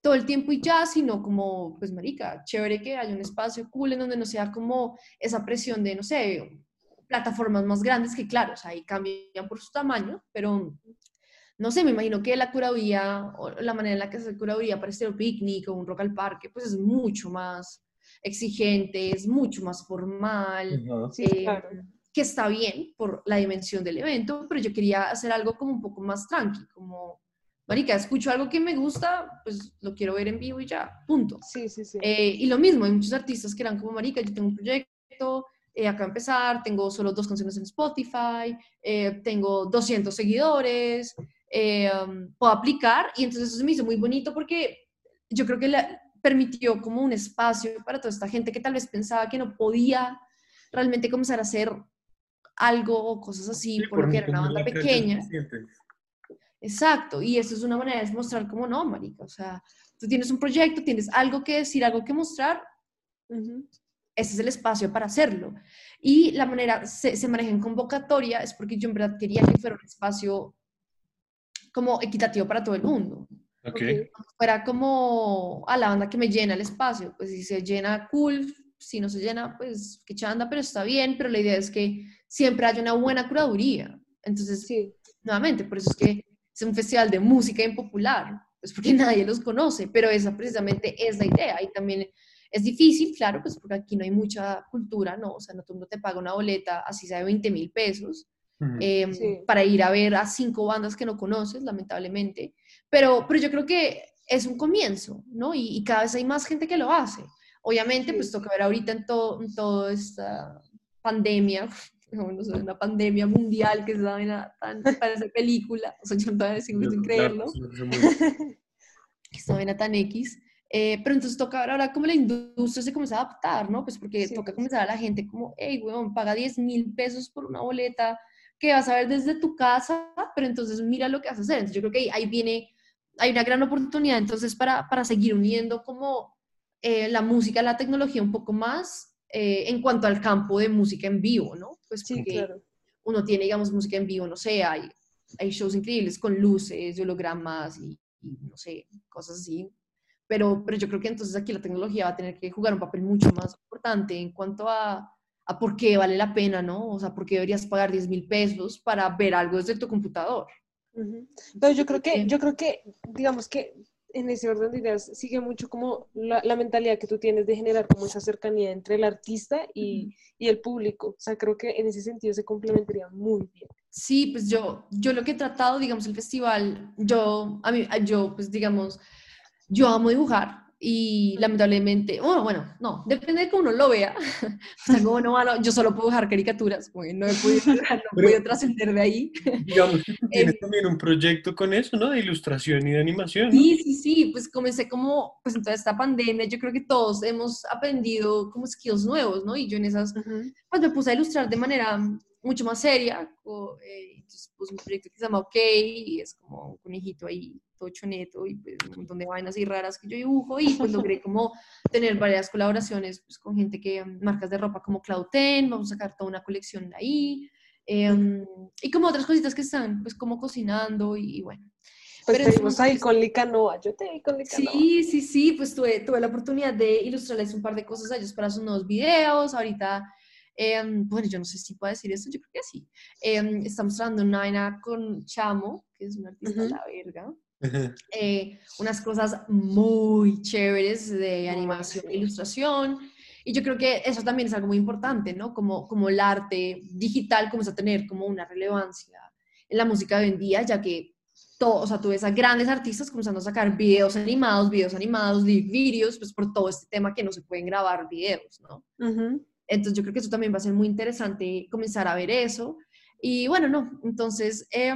[0.03, 3.93] todo el tiempo y ya, sino como, pues marica, chévere que haya un espacio cool
[3.93, 6.61] en donde no sea como esa presión de, no sé,
[7.07, 10.77] plataformas más grandes que claro, o sea, ahí cambian por su tamaño, pero
[11.59, 14.39] no sé, me imagino que la curaduría o la manera en la que se hace
[14.39, 17.85] curaduría para este picnic o un rock al parque, pues es mucho más
[18.23, 20.85] exigente, es mucho más formal,
[21.19, 21.47] eh,
[22.13, 25.81] que está bien por la dimensión del evento, pero yo quería hacer algo como un
[25.81, 27.21] poco más tranqui, como,
[27.73, 31.39] marica, escucho algo que me gusta, pues lo quiero ver en vivo y ya, punto.
[31.43, 31.99] Sí, sí, sí.
[32.03, 35.47] Eh, y lo mismo, hay muchos artistas que eran como, marica, yo tengo un proyecto,
[35.75, 38.57] eh, acá empezar, tengo solo dos canciones en Spotify,
[39.25, 41.15] tengo 200 seguidores,
[41.55, 44.89] eh, um, puedo aplicar y entonces eso me hizo muy bonito porque
[45.29, 45.71] yo creo que
[46.23, 50.19] permitió como un espacio para toda esta gente que tal vez pensaba que no podía
[50.73, 51.71] realmente comenzar a hacer
[52.57, 55.21] algo o cosas así porque era una banda pequeña.
[56.65, 59.61] Exacto, y eso es una manera de mostrar como no, marica, o sea,
[59.99, 62.63] tú tienes un proyecto, tienes algo que decir, algo que mostrar,
[64.15, 65.55] ese es el espacio para hacerlo.
[66.01, 69.59] Y la manera se, se maneja en convocatoria es porque yo en verdad quería que
[69.59, 70.55] fuera un espacio
[71.73, 73.27] como equitativo para todo el mundo.
[73.65, 74.11] Okay.
[74.37, 78.55] Fuera como a la banda que me llena el espacio, pues si se llena, cool,
[78.79, 82.07] si no se llena, pues qué chanda, pero está bien, pero la idea es que
[82.29, 83.99] siempre haya una buena curaduría.
[84.23, 84.95] Entonces, sí.
[85.23, 89.41] nuevamente, por eso es que es un festival de música impopular, pues porque nadie los
[89.41, 92.09] conoce, pero esa precisamente es la idea y también
[92.51, 95.33] es difícil, claro, pues porque aquí no hay mucha cultura, ¿no?
[95.33, 97.71] O sea, no todo el mundo te paga una boleta, así sea de 20 mil
[97.71, 98.29] pesos,
[98.81, 102.55] Em, para ir a ver a cinco bandas que no conoces, lamentablemente.
[102.89, 105.53] Pero, pero yo creo que es un comienzo, ¿no?
[105.55, 107.23] Y, cada vez hay más gente que lo hace.
[107.63, 110.63] Obviamente, pues toca ver ahorita en, todo, en toda esta
[111.01, 111.69] pandemia,
[112.13, 116.61] no sé, una pandemia mundial que es una tan, parece película, o sea, yo todavía
[116.61, 117.47] sigo sin creerlo.
[119.31, 120.39] Esta vaina tan X.
[120.75, 123.85] Eh, pero entonces toca ver ahora cómo la industria se comienza a adaptar, ¿no?
[123.85, 127.45] Pues porque toca comenzar a la gente como, hey, weón, paga 10 mil pesos por
[127.45, 128.19] una boleta
[128.59, 131.59] que vas a ver desde tu casa, pero entonces mira lo que vas a hacer.
[131.59, 132.71] Entonces yo creo que ahí, viene,
[133.19, 136.39] hay una gran oportunidad entonces para, para seguir uniendo como
[136.81, 141.07] eh, la música, la tecnología un poco más eh, en cuanto al campo de música
[141.07, 141.79] en vivo, ¿no?
[141.93, 142.63] Pues sí, claro.
[143.05, 144.91] uno tiene, digamos, música en vivo, no sé, hay,
[145.39, 149.71] hay shows increíbles con luces, hologramas y, y no sé, cosas así
[150.33, 152.81] pero, pero yo creo que entonces aquí la tecnología va a tener que jugar un
[152.81, 156.89] papel mucho más importante en cuanto a, a por qué vale la pena, ¿no?
[156.89, 160.47] O sea, por qué deberías pagar 10 mil pesos para ver algo desde tu computador.
[160.95, 163.75] Pero yo creo que, yo creo que, digamos que
[164.15, 167.57] en ese orden de ideas sigue mucho como la, la, mentalidad que tú tienes de
[167.57, 171.09] generar como esa cercanía entre el artista y, y, el público.
[171.09, 173.69] O sea, creo que en ese sentido se complementaría muy bien.
[173.91, 178.35] Sí, pues yo, yo lo que he tratado, digamos, el festival, yo, a mí, yo,
[178.35, 178.99] pues digamos,
[179.69, 184.17] yo amo dibujar y lamentablemente, bueno, bueno, no, depende de cómo uno lo vea.
[184.43, 187.63] o sea, como no, yo solo puedo dibujar caricaturas, porque no he podido,
[188.17, 189.33] no trascender de ahí.
[189.65, 192.11] Digamos que tienes también un proyecto con eso, ¿no?
[192.11, 193.53] De ilustración y de animación.
[193.53, 197.23] Sí, sí, sí, pues comencé como, pues en toda esta pandemia, yo creo que todos
[197.23, 199.57] hemos aprendido como skills nuevos, ¿no?
[199.57, 200.13] Y yo en esas,
[200.69, 201.97] pues me puse a ilustrar de manera
[202.43, 203.21] mucho más seria.
[203.21, 207.63] Eh, entonces puse un proyecto que se llama OK, y es como un conejito ahí
[207.83, 210.93] todo neto y pues, un montón de vainas y raras que yo dibujo y pues
[210.93, 211.53] logré como
[211.91, 215.91] tener varias colaboraciones pues, con gente que, mm, marcas de ropa como Cloud Ten, vamos
[215.91, 217.51] a sacar toda una colección de ahí
[217.87, 218.45] em,
[218.81, 221.65] y como otras cositas que están pues como cocinando y, bueno.
[222.25, 224.73] Pues Pero ahí con Licanoa, yo te vi con Licanoa.
[224.73, 228.17] Sí, sí, sí, pues tuve, tuve la oportunidad de ilustrarles un par de cosas a
[228.17, 230.05] ellos para sus nuevos videos, ahorita
[230.55, 232.87] em, bueno, yo no sé si puedo decir eso, yo creo que sí.
[233.23, 237.35] Eh, estamos trabajando una vaina con Chamo, que es un artista de la verga.
[238.15, 242.99] Eh, unas cosas muy chéveres de animación e ilustración.
[243.45, 245.53] Y yo creo que eso también es algo muy importante, ¿no?
[245.55, 249.19] Como, como el arte digital comienza a tener como una relevancia
[249.69, 251.15] en la música de hoy en día, ya que
[251.59, 255.45] todo, o sea, tú ves a grandes artistas comenzando a sacar videos animados, videos animados,
[255.45, 258.85] videos, pues por todo este tema que no se pueden grabar videos, ¿no?
[259.67, 262.77] Entonces yo creo que eso también va a ser muy interesante comenzar a ver eso.
[263.21, 264.93] Y bueno, no, entonces eh,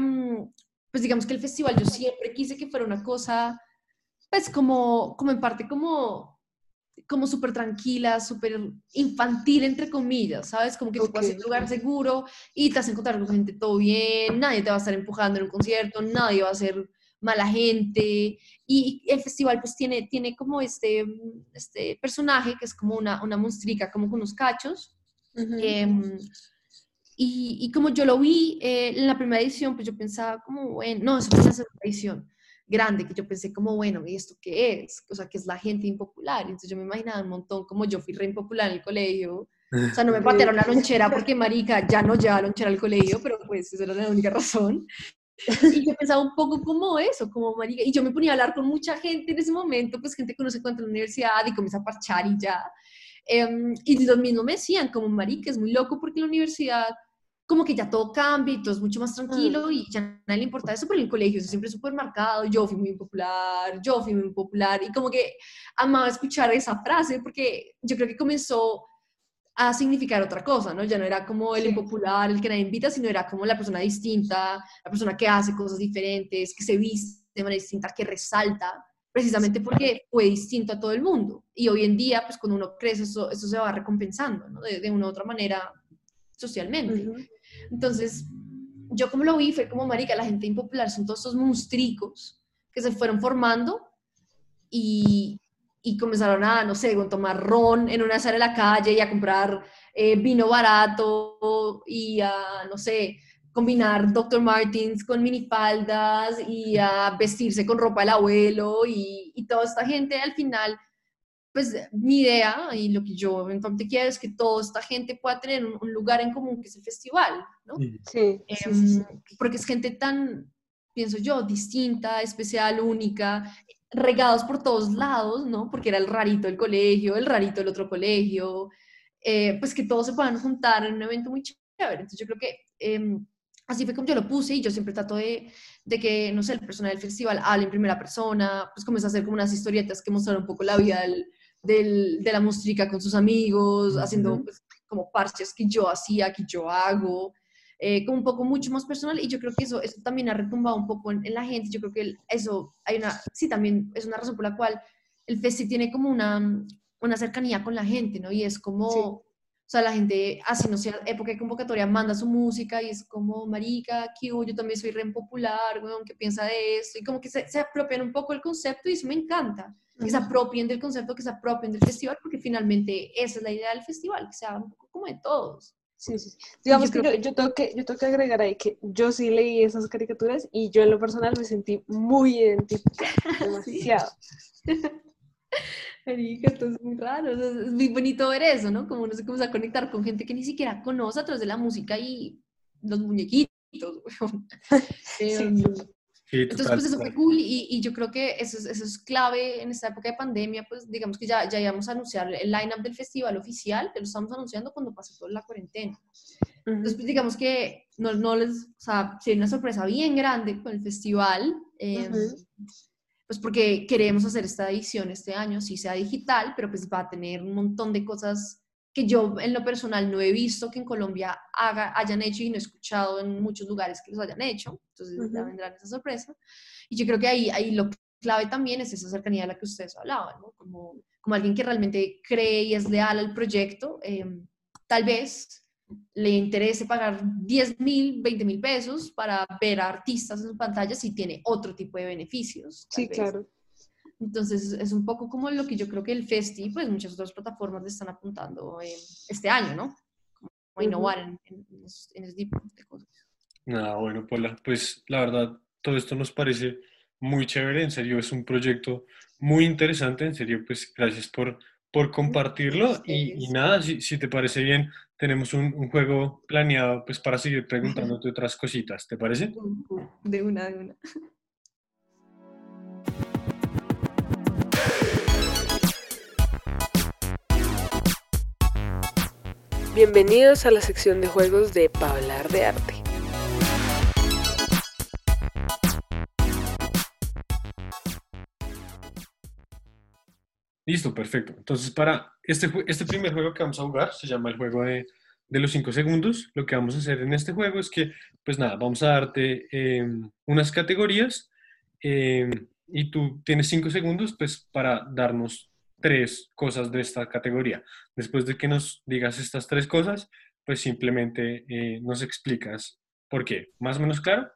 [0.97, 3.61] pues digamos que el festival yo siempre quise que fuera una cosa,
[4.31, 6.41] pues como, como en parte como,
[7.07, 8.59] como súper tranquila, súper
[8.95, 10.75] infantil, entre comillas, ¿sabes?
[10.79, 11.13] Como que okay.
[11.13, 14.41] tú vas a un lugar seguro y te vas a encontrar con gente todo bien,
[14.41, 16.89] nadie te va a estar empujando en un concierto, nadie va a ser
[17.21, 18.39] mala gente.
[18.67, 21.05] Y el festival pues tiene, tiene como este,
[21.53, 24.97] este personaje que es como una, una monstrica, como con unos cachos.
[25.35, 26.17] Uh
[27.19, 31.01] y, como yo lo vi eh, en la primera edición, pues yo pensaba como, bueno,
[31.03, 32.29] no, eso fue una segunda edición
[32.67, 35.05] grande, que yo pensé como, bueno, ¿y esto qué es?
[35.09, 36.43] O sea, que es la gente impopular.
[36.43, 39.49] Entonces yo me imaginaba un montón, como yo fui re impopular en el colegio.
[39.73, 43.21] O sea, no me patearon la lonchera porque marica ya no lleva lonchera al colegio,
[43.23, 44.87] pero pues esa era la única razón.
[45.63, 47.83] Y yo pensaba un poco como eso, como marica.
[47.85, 50.43] Y yo me ponía a hablar con mucha gente en ese momento, pues gente que
[50.43, 52.63] no se encuentra en la universidad y comienza a parchar y ya.
[53.29, 56.87] Eh, y los mismos me decían, como marica, es muy loco porque la universidad
[57.47, 59.73] como que ya todo cambia y todo es mucho más tranquilo mm.
[59.73, 62.67] y ya nadie le importa eso, pero en el colegio eso siempre súper marcado, yo
[62.67, 65.35] fui muy popular, yo fui muy popular y como que
[65.77, 68.85] amaba escuchar esa frase porque yo creo que comenzó
[69.55, 70.85] a significar otra cosa, ¿no?
[70.85, 73.79] Ya no era como el impopular, el que nadie invita, sino era como la persona
[73.79, 78.85] distinta, la persona que hace cosas diferentes, que se viste de manera distinta, que resalta,
[79.11, 81.45] precisamente porque fue distinto a todo el mundo.
[81.55, 84.61] Y hoy en día, pues cuando uno crece, eso, eso se va recompensando, ¿no?
[84.61, 85.73] De, de una u otra manera
[86.33, 87.29] socialmente.
[87.71, 88.27] Entonces,
[88.91, 92.83] yo como lo vi fue como, marica, la gente impopular son todos estos monstricos que
[92.83, 93.81] se fueron formando
[94.71, 95.41] y,
[95.83, 99.01] y comenzaron a, no sé, a tomar ron en una sala de la calle y
[99.01, 99.63] a comprar
[99.95, 102.33] eh, vino barato y a,
[102.71, 103.19] no sé,
[103.53, 104.43] combinar Dr.
[104.43, 110.21] Martins con minifaldas y a vestirse con ropa del abuelo y, y toda esta gente
[110.21, 110.79] al final
[111.57, 115.41] pues mi idea y lo que yo eventualmente quiero es que toda esta gente pueda
[115.41, 117.77] tener un, lugar en común que es el festival, ¿no?
[118.13, 119.07] Sí, em,
[119.39, 120.53] Porque es gente tan,
[120.93, 123.57] pienso yo, distinta, especial, única,
[123.91, 125.71] regados por todos lados, ¿no?
[125.71, 128.69] Porque era el rarito del colegio, el rarito del otro colegio,
[129.23, 132.03] eh, pues que todos se puedan juntar en un evento muy chévere.
[132.03, 133.27] Entonces yo creo que em,
[133.67, 135.51] así fue como yo lo puse y yo siempre trato de,
[135.87, 139.09] de, que, no sé, el personal del festival hable en primera persona, pues comienza a
[139.09, 141.25] hacer como unas historietas que mostrar un poco la vida del
[141.67, 146.45] del, de la música con sus amigos, haciendo pues, como parches que yo hacía, que
[146.47, 147.33] yo hago,
[147.79, 150.35] eh, como un poco mucho más personal y yo creo que eso, eso también ha
[150.35, 154.07] retumbado un poco en, la gente, yo creo que eso hay una, sí, también es
[154.07, 154.81] una razón por la cual
[155.27, 156.65] el festi tiene como una,
[157.01, 158.33] una cercanía con la gente, ¿no?
[158.33, 159.25] Y es como, o
[159.67, 163.47] sea, la gente, así no sea época de convocatoria, manda su música y es como,
[163.47, 166.99] marica, yo también soy re popular, weón, ¿qué piensa de esto?
[166.99, 169.77] Y como que se, se apropian un poco el concepto y eso me encanta.
[169.99, 173.51] Que se apropien del concepto, que se apropien del festival, porque finalmente esa es la
[173.51, 175.75] idea del festival, que sea un poco como de todos.
[175.97, 176.37] Sí, sí.
[176.63, 179.63] Digamos que, yo, yo, tengo que yo tengo que agregar ahí que yo sí leí
[179.63, 184.11] esas caricaturas y yo en lo personal me sentí muy identificada, demasiado.
[186.07, 188.87] Marica, esto es muy raro, es muy bonito ver eso, ¿no?
[188.87, 191.47] Como uno se comienza a conectar con gente que ni siquiera conoce a través de
[191.47, 192.41] la música y
[192.83, 193.51] los muñequitos.
[196.33, 198.99] Em, entonces, pues eso fue cool y, y yo creo que eso es, eso es,
[198.99, 202.51] clave en esta época de pandemia, pues digamos que ya, ya íbamos a anunciar el
[202.51, 206.01] line-up del festival oficial, que lo estamos anunciando cuando pasó toda la cuarentena.
[206.65, 210.73] Entonces, pues digamos que no, no les, o sea, sí, una sorpresa bien grande con
[210.73, 212.11] el festival, eh,
[213.27, 217.09] pues porque queremos hacer esta edición este año, sí sea digital, pero pues va a
[217.09, 218.66] tener un montón de cosas
[218.97, 222.49] que yo en lo personal no he visto que en Colombia haga, hayan hecho y
[222.49, 224.81] no he escuchado en muchos lugares que los hayan hecho.
[224.95, 226.35] Entonces ya vendrán esa sorpresa.
[226.89, 227.91] Y yo creo que ahí, ahí lo
[228.23, 230.53] clave también es esa cercanía de la que ustedes hablaban, ¿no?
[230.53, 234.47] Como, como alguien que realmente cree y es leal al proyecto, em,
[234.87, 235.63] tal vez
[236.15, 240.95] le interese pagar 10 mil, 20 mil pesos para ver a artistas en su pantalla
[240.95, 242.87] si tiene otro tipo de beneficios.
[242.89, 243.47] Sí, claro.
[244.19, 247.33] Entonces es un poco como lo que yo creo que el Festi, pues muchas otras
[247.33, 249.97] plataformas le están apuntando este año, ¿no?
[250.73, 251.39] Como innovar en,
[251.85, 253.09] ese tipo de cosas.
[253.67, 256.81] Nada, bueno, Paula, pues la verdad, todo esto nos parece
[257.21, 259.07] muy chévere, en serio, es un proyecto
[259.39, 261.59] muy interesante, en serio, pues gracias por,
[261.91, 267.19] por compartirlo y, nada, si, si, te parece bien, tenemos un, un, juego planeado pues
[267.19, 269.53] para seguir preguntándote otras cositas, ¿te parece?
[270.23, 270.97] De una, de una.
[279.97, 282.93] Bienvenidos a la sección de juegos de Pablar de Arte.
[290.85, 291.55] Listo, perfecto.
[291.57, 295.07] Entonces, para este, este primer juego que vamos a jugar, se llama el juego de,
[295.49, 296.51] de los 5 segundos.
[296.53, 298.13] Lo que vamos a hacer en este juego es que,
[298.45, 301.51] pues nada, vamos a darte em, unas categorías
[302.01, 307.83] em, y tú tienes 5 segundos, pues, para darnos tres cosas de esta categoría.
[308.15, 310.31] Después de que nos digas estas tres cosas,
[310.65, 313.71] pues simplemente eh, nos explicas por qué.
[313.79, 314.51] ¿Más o menos claro?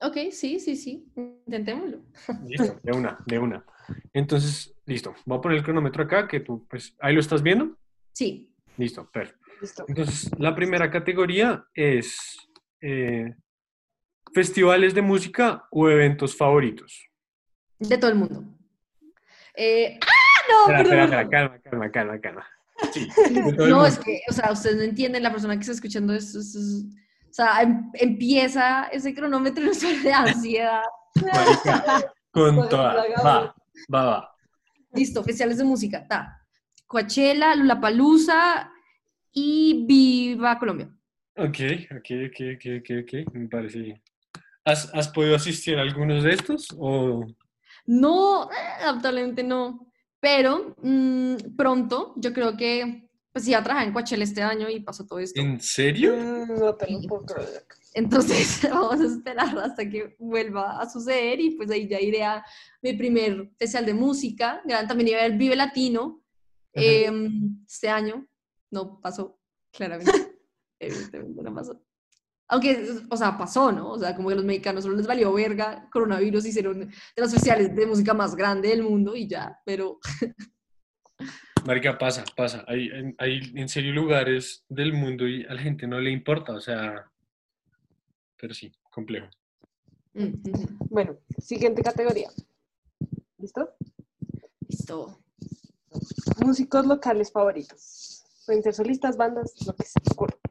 [0.00, 1.06] Ok, sí, sí, sí.
[1.46, 2.02] Intentémoslo.
[2.46, 3.64] Listo, de una, de una.
[4.12, 5.14] Entonces, listo.
[5.24, 7.76] Voy a poner el cronómetro acá, que tú, pues, ¿ahí lo estás viendo?
[8.12, 8.52] Sí.
[8.76, 9.84] Listo, perfecto.
[9.88, 12.38] Entonces, la primera categoría es
[12.80, 13.34] eh,
[14.32, 17.08] festivales de música o eventos favoritos.
[17.78, 18.44] De todo el mundo.
[19.54, 20.06] Eh, no,
[20.68, 22.46] espera, espera, calma, calma, calma, calma.
[22.92, 23.08] Sí,
[23.56, 27.32] no, es que, o sea, ustedes no entienden, la persona que está escuchando esto, o
[27.32, 29.64] sea, em, empieza ese cronómetro
[30.02, 30.82] de ansiedad.
[32.30, 33.54] con toda, va,
[33.92, 34.34] va, va.
[34.92, 36.46] Listo, oficiales de música, ta.
[36.86, 38.70] Coachella, Lulapalooza
[39.32, 40.88] y Viva Colombia.
[41.36, 41.58] Ok,
[41.90, 44.02] ok, ok, ok, ok, ok, me parece bien.
[44.64, 47.26] ¿Has, ¿Has podido asistir a algunos de estos o...?
[47.86, 48.48] No,
[48.84, 49.87] absolutamente no.
[50.20, 54.80] Pero mmm, pronto, yo creo que, pues iba a trabajar en Coachella este año y
[54.80, 55.40] pasó todo esto.
[55.40, 56.16] ¿En serio?
[56.16, 57.64] Mm, no te lo puedo creer.
[57.94, 62.44] Entonces vamos a esperar hasta que vuelva a suceder y pues ahí ya iré a
[62.82, 64.62] mi primer especial de música.
[64.86, 66.22] También iba a ver Vive Latino
[66.74, 67.10] eh,
[67.66, 68.26] este año.
[68.70, 69.40] No pasó,
[69.72, 70.12] claramente.
[70.78, 71.87] Evidentemente no pasó.
[72.48, 73.90] Aunque, o sea, pasó, ¿no?
[73.90, 77.74] O sea, como que los mexicanos solo les valió verga, coronavirus, hicieron de los festivales
[77.76, 79.98] de música más grande del mundo y ya, pero...
[81.66, 82.64] Marica, pasa, pasa.
[82.66, 86.60] Hay, hay en serio lugares del mundo y a la gente no le importa, o
[86.60, 87.10] sea,
[88.40, 89.28] pero sí, complejo.
[90.88, 92.30] Bueno, siguiente categoría.
[93.38, 93.74] ¿Listo?
[94.68, 95.18] Listo.
[96.44, 98.24] Músicos locales favoritos.
[98.46, 100.00] Pueden ser solistas, bandas, lo que se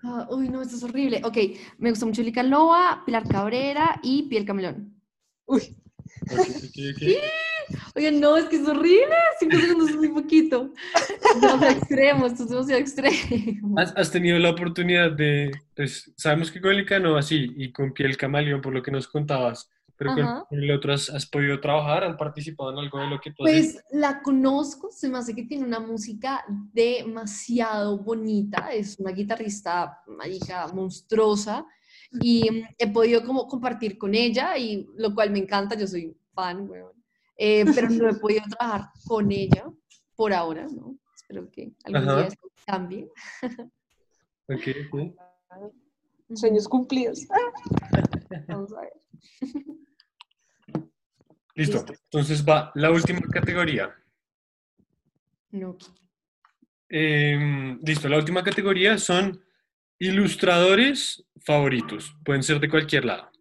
[0.10, 1.20] Ah, uy, no, esto es horrible.
[1.26, 1.38] Ok,
[1.80, 4.96] me gusta mucho Lica Loa, Pilar Cabrera y Piel Camelón.
[5.46, 5.76] Uy.
[7.94, 9.16] Oye, no, es que es horrible.
[9.38, 10.74] Cinco segundos es muy poquito.
[11.42, 13.78] Demasiado extremo, esto es demasiado extremo.
[13.78, 17.92] ¿Has, ¿Has, tenido la oportunidad de, pues, sabemos que con Lica no así, y con
[17.92, 22.18] Piel Camaleón, por lo que nos contabas, pero con el otro has, podido trabajar, han
[22.18, 25.66] participado en algo de lo que tú Pues la conozco, se me hace que tiene
[25.66, 31.66] una música demasiado bonita, es una guitarrista mágica monstruosa
[32.22, 36.70] y he podido como compartir con ella y lo cual me encanta, yo soy fan,
[36.70, 36.94] weón.
[37.36, 39.66] eh, pero no he podido trabajar con ella
[40.16, 40.96] por ahora, ¿no?
[41.16, 43.10] Espero que algún día eso cambie.
[44.48, 44.62] Ok,
[46.36, 47.26] Sueños cumplidos.
[48.48, 48.94] Vamos a ver.
[51.58, 51.84] Listo.
[52.12, 53.90] Entonces va la última categoría.
[55.50, 55.76] No.
[56.88, 59.44] Em, listo, la última categoría son
[59.98, 62.16] ilustradores favoritos.
[62.24, 63.32] Pueden ser de cualquier lado.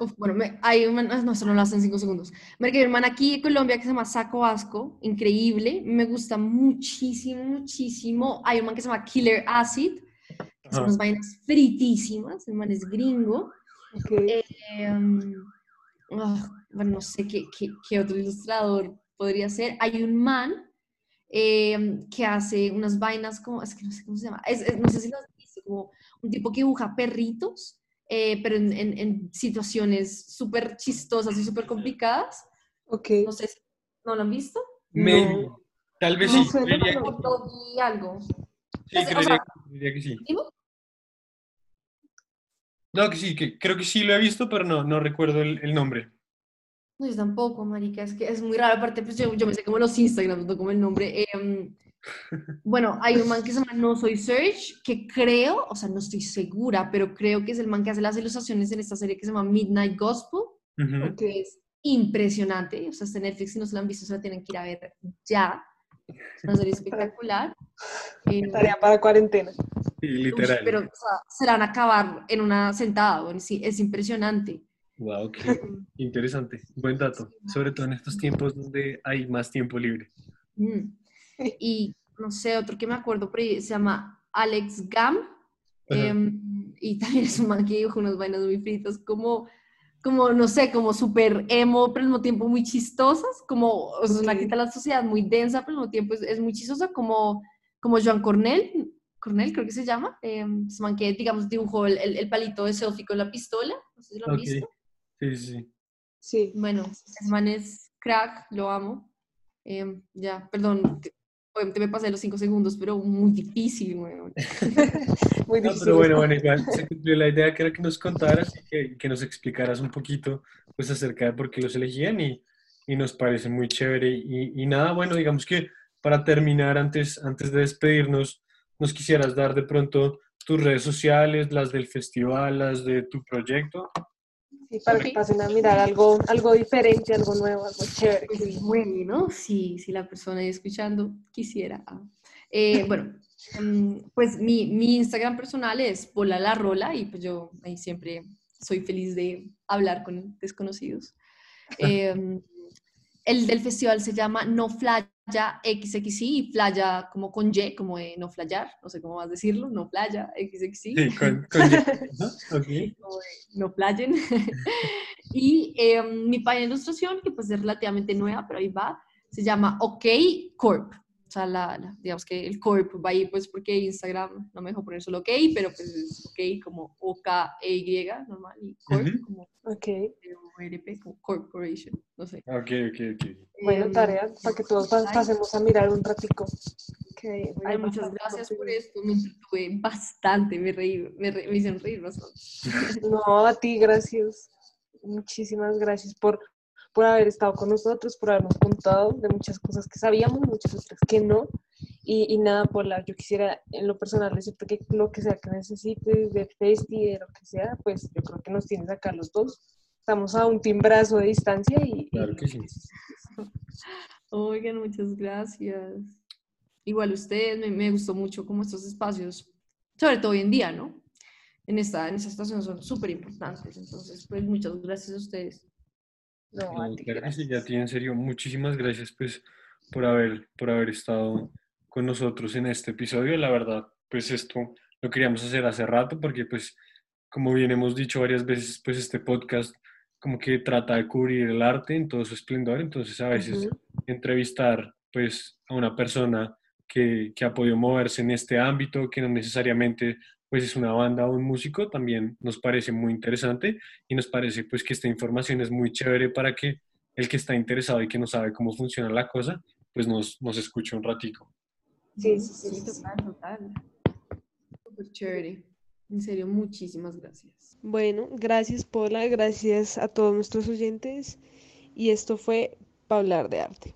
[0.00, 2.32] Uf, bueno, me, hay un, no, eso no lo hacen cinco segundos.
[2.58, 6.36] Me hay un man aquí en Colombia que se llama Saco Asco, increíble, me gusta
[6.36, 8.42] muchísimo, muchísimo.
[8.44, 10.00] Hay un man que se llama Killer Acid,
[10.60, 13.52] que son unas vainas fritísimas, el man es gringo.
[14.76, 15.36] Em,
[16.18, 19.76] ah, bueno, no sé qué, qué, qué, otro ilustrador podría ser.
[19.80, 20.70] Hay un man
[21.28, 24.88] em, que hace unas vainas como, es que no sé cómo se llama, es, no
[24.88, 25.90] sé si lo has visto, como
[26.22, 32.46] un tipo que dibuja perritos eh, pero en, en, situaciones súper chistosas y súper complicadas.
[32.86, 33.10] Ok.
[33.24, 33.58] No sé si
[34.04, 34.60] no lo han visto.
[34.92, 35.48] Maybe.
[35.98, 36.46] Tal vez sí.
[37.74, 38.20] y algo.
[38.20, 40.16] Sí, creería, que sí.
[42.92, 45.58] No, que sí, que creo que sí lo he visto, pero no, no recuerdo el,
[45.62, 46.12] el nombre.
[46.98, 48.76] No, yo tampoco, marica, es que es muy raro.
[48.76, 51.22] Aparte, pues yo, yo me sé como los Instagram, no como el nombre.
[51.22, 51.74] Eh,
[52.64, 55.98] bueno, hay un man que se llama No Soy Search, que creo, o sea, no
[55.98, 59.16] estoy segura, pero creo que es el man que hace las ilustraciones en esta serie
[59.16, 60.40] que se llama Midnight Gospel,
[61.16, 62.88] que es impresionante.
[62.88, 64.52] O sea, está en Netflix, si no se la han visto, se la tienen que
[64.52, 65.64] ir a ver ya.
[66.06, 67.54] Es una serie espectacular.
[68.30, 69.52] Eh, Tarea para cuarentena.
[70.00, 70.60] Sí, literal.
[70.64, 73.22] pero o sea, se la van a acabar en una sentada.
[73.22, 74.62] Bueno, sí, es impresionante.
[74.96, 75.40] Wow, qué
[75.96, 76.62] interesante.
[76.76, 77.30] Buen dato.
[77.52, 80.10] Sobre todo en estos tiempos donde hay más tiempo libre.
[80.56, 80.92] Mm.
[81.58, 85.18] y no sé, otro que me acuerdo, pero se llama Alex Gam.
[85.88, 89.48] Em, y también es un man que dibuja unos vainas muy fritos, como,
[90.02, 94.22] como no sé, como súper emo, pero al mismo tiempo muy chistosas, como o sea,
[94.22, 97.42] una quita la sociedad muy densa, pero al mismo tiempo es, muy chistosa, como,
[97.80, 101.98] como Joan Cornell, Cornell creo que se llama, eh, es man que, digamos, dibujó el,
[101.98, 104.68] el, palito de selfie con la pistola, no sé si lo han visto.
[105.32, 105.72] Sí, sí.
[106.20, 106.52] Sí.
[106.54, 109.10] Bueno, ese man es crack, lo amo.
[109.64, 111.00] Em, ya, perdón,
[111.56, 113.94] Obviamente me pasé los cinco segundos, pero muy difícil,
[115.46, 115.82] muy difícil.
[115.84, 118.96] pero bueno, bueno, igual se cumplió la idea que era que nos contaras y que,
[118.98, 120.42] que, nos explicaras un poquito
[120.74, 122.42] pues acerca de por qué los elegían y,
[122.88, 124.10] y nos parece muy chévere.
[124.10, 125.68] Y, y, nada, bueno, digamos que
[126.00, 128.42] para terminar, antes, antes de despedirnos,
[128.80, 133.92] nos quisieras dar de pronto tus redes sociales, las del festival, las de tu proyecto
[134.84, 138.26] para que pasen a mirar algo, algo diferente, algo nuevo, algo chévere.
[138.26, 141.82] Pues bueno, si, si la persona escuchando quisiera.
[141.86, 142.00] Ah.
[142.50, 143.14] Eh, bueno,
[143.58, 148.22] em, pues mi, mi, Instagram personal es Pola La Rola y pues yo ahí siempre
[148.60, 151.14] soy feliz de hablar con desconocidos.
[151.78, 152.14] Eh,
[153.24, 155.10] el del festival se llama No Playa
[155.64, 159.30] XXI y playa como con Y, como de no flayar, no sé cómo vas a
[159.30, 160.74] decirlo, no playa XXI.
[160.74, 162.94] Sí, con, con Y.
[163.54, 164.14] no playen.
[165.32, 169.00] y em, mi página de ilustración, que pues es relativamente nueva, pero ahí va,
[169.30, 170.04] se llama OK
[170.56, 170.92] Corp.
[171.34, 174.84] O sea, la, digamos que el corp va ahí pues porque Instagram no me dejó
[174.84, 179.88] poner solo OK, pero pues es OK como O-K-E-Y, normal, y Corp como OK.
[180.56, 182.38] RP, como Corporation, no sé.
[182.46, 183.36] Ok, ok, ok.
[183.64, 186.44] Bueno, em, tarea para que todos pasemos a mirar un ratico.
[187.10, 192.00] Okay, Ay, muchas gracias por esto, me entretuve bastante, me reí, me, me hicieron reír
[192.00, 192.32] bastante.
[193.10, 194.50] No, a ti, gracias.
[195.02, 196.38] Muchísimas gracias por,
[196.94, 200.98] por haber estado con nosotros, por habernos contado de muchas cosas que sabíamos, muchas otras
[201.06, 201.48] que no.
[202.02, 205.36] Y, y nada, por la, yo quisiera en lo personal decirte que lo que sea
[205.36, 209.12] que necesites, de festi, de lo que sea, pues yo creo que nos tienes acá
[209.12, 209.60] los dos
[210.04, 212.10] estamos a un timbrazo de distancia y...
[212.10, 212.60] Claro que sí.
[214.30, 215.94] Oigan, muchas gracias.
[216.84, 219.50] Igual ustedes, me, me, gustó mucho como estos espacios,
[219.96, 221.00] sobre todo hoy en día, ¿no?
[221.66, 225.66] En esta, en esta situación son súper importantes, entonces, pues muchas gracias a ustedes.
[226.54, 227.48] No, gracias.
[227.48, 229.42] Ya ti, en serio, muchísimas gracias, pues,
[229.90, 231.50] por haber, por haber estado
[231.88, 233.36] con nosotros en este episodio.
[233.36, 236.76] La verdad, pues esto lo queríamos hacer hace rato porque, pues,
[237.28, 239.74] como bien hemos dicho varias veces, pues este podcast
[240.20, 243.68] como que trata de cubrir el arte en todo su esplendor, entonces a veces
[244.06, 246.56] entrevistar pues a una persona
[246.88, 250.16] que, que, ha podido moverse en este ámbito, que no necesariamente
[250.54, 254.62] pues es una banda o un músico, también nos parece muy interesante y nos parece
[254.62, 256.80] pues que esta información es muy chévere para que
[257.16, 259.60] el que está interesado y que no sabe cómo funciona la cosa,
[259.92, 261.52] pues nos, nos escuche un ratico.
[262.16, 263.72] Sí, sí, sí, total, total.
[264.84, 265.64] Súper chévere.
[266.08, 267.76] En serio, muchísimas gracias.
[267.82, 271.40] Bueno, gracias Paula, gracias a todos nuestros oyentes
[271.96, 272.78] y esto fue
[273.08, 273.94] para hablar de arte.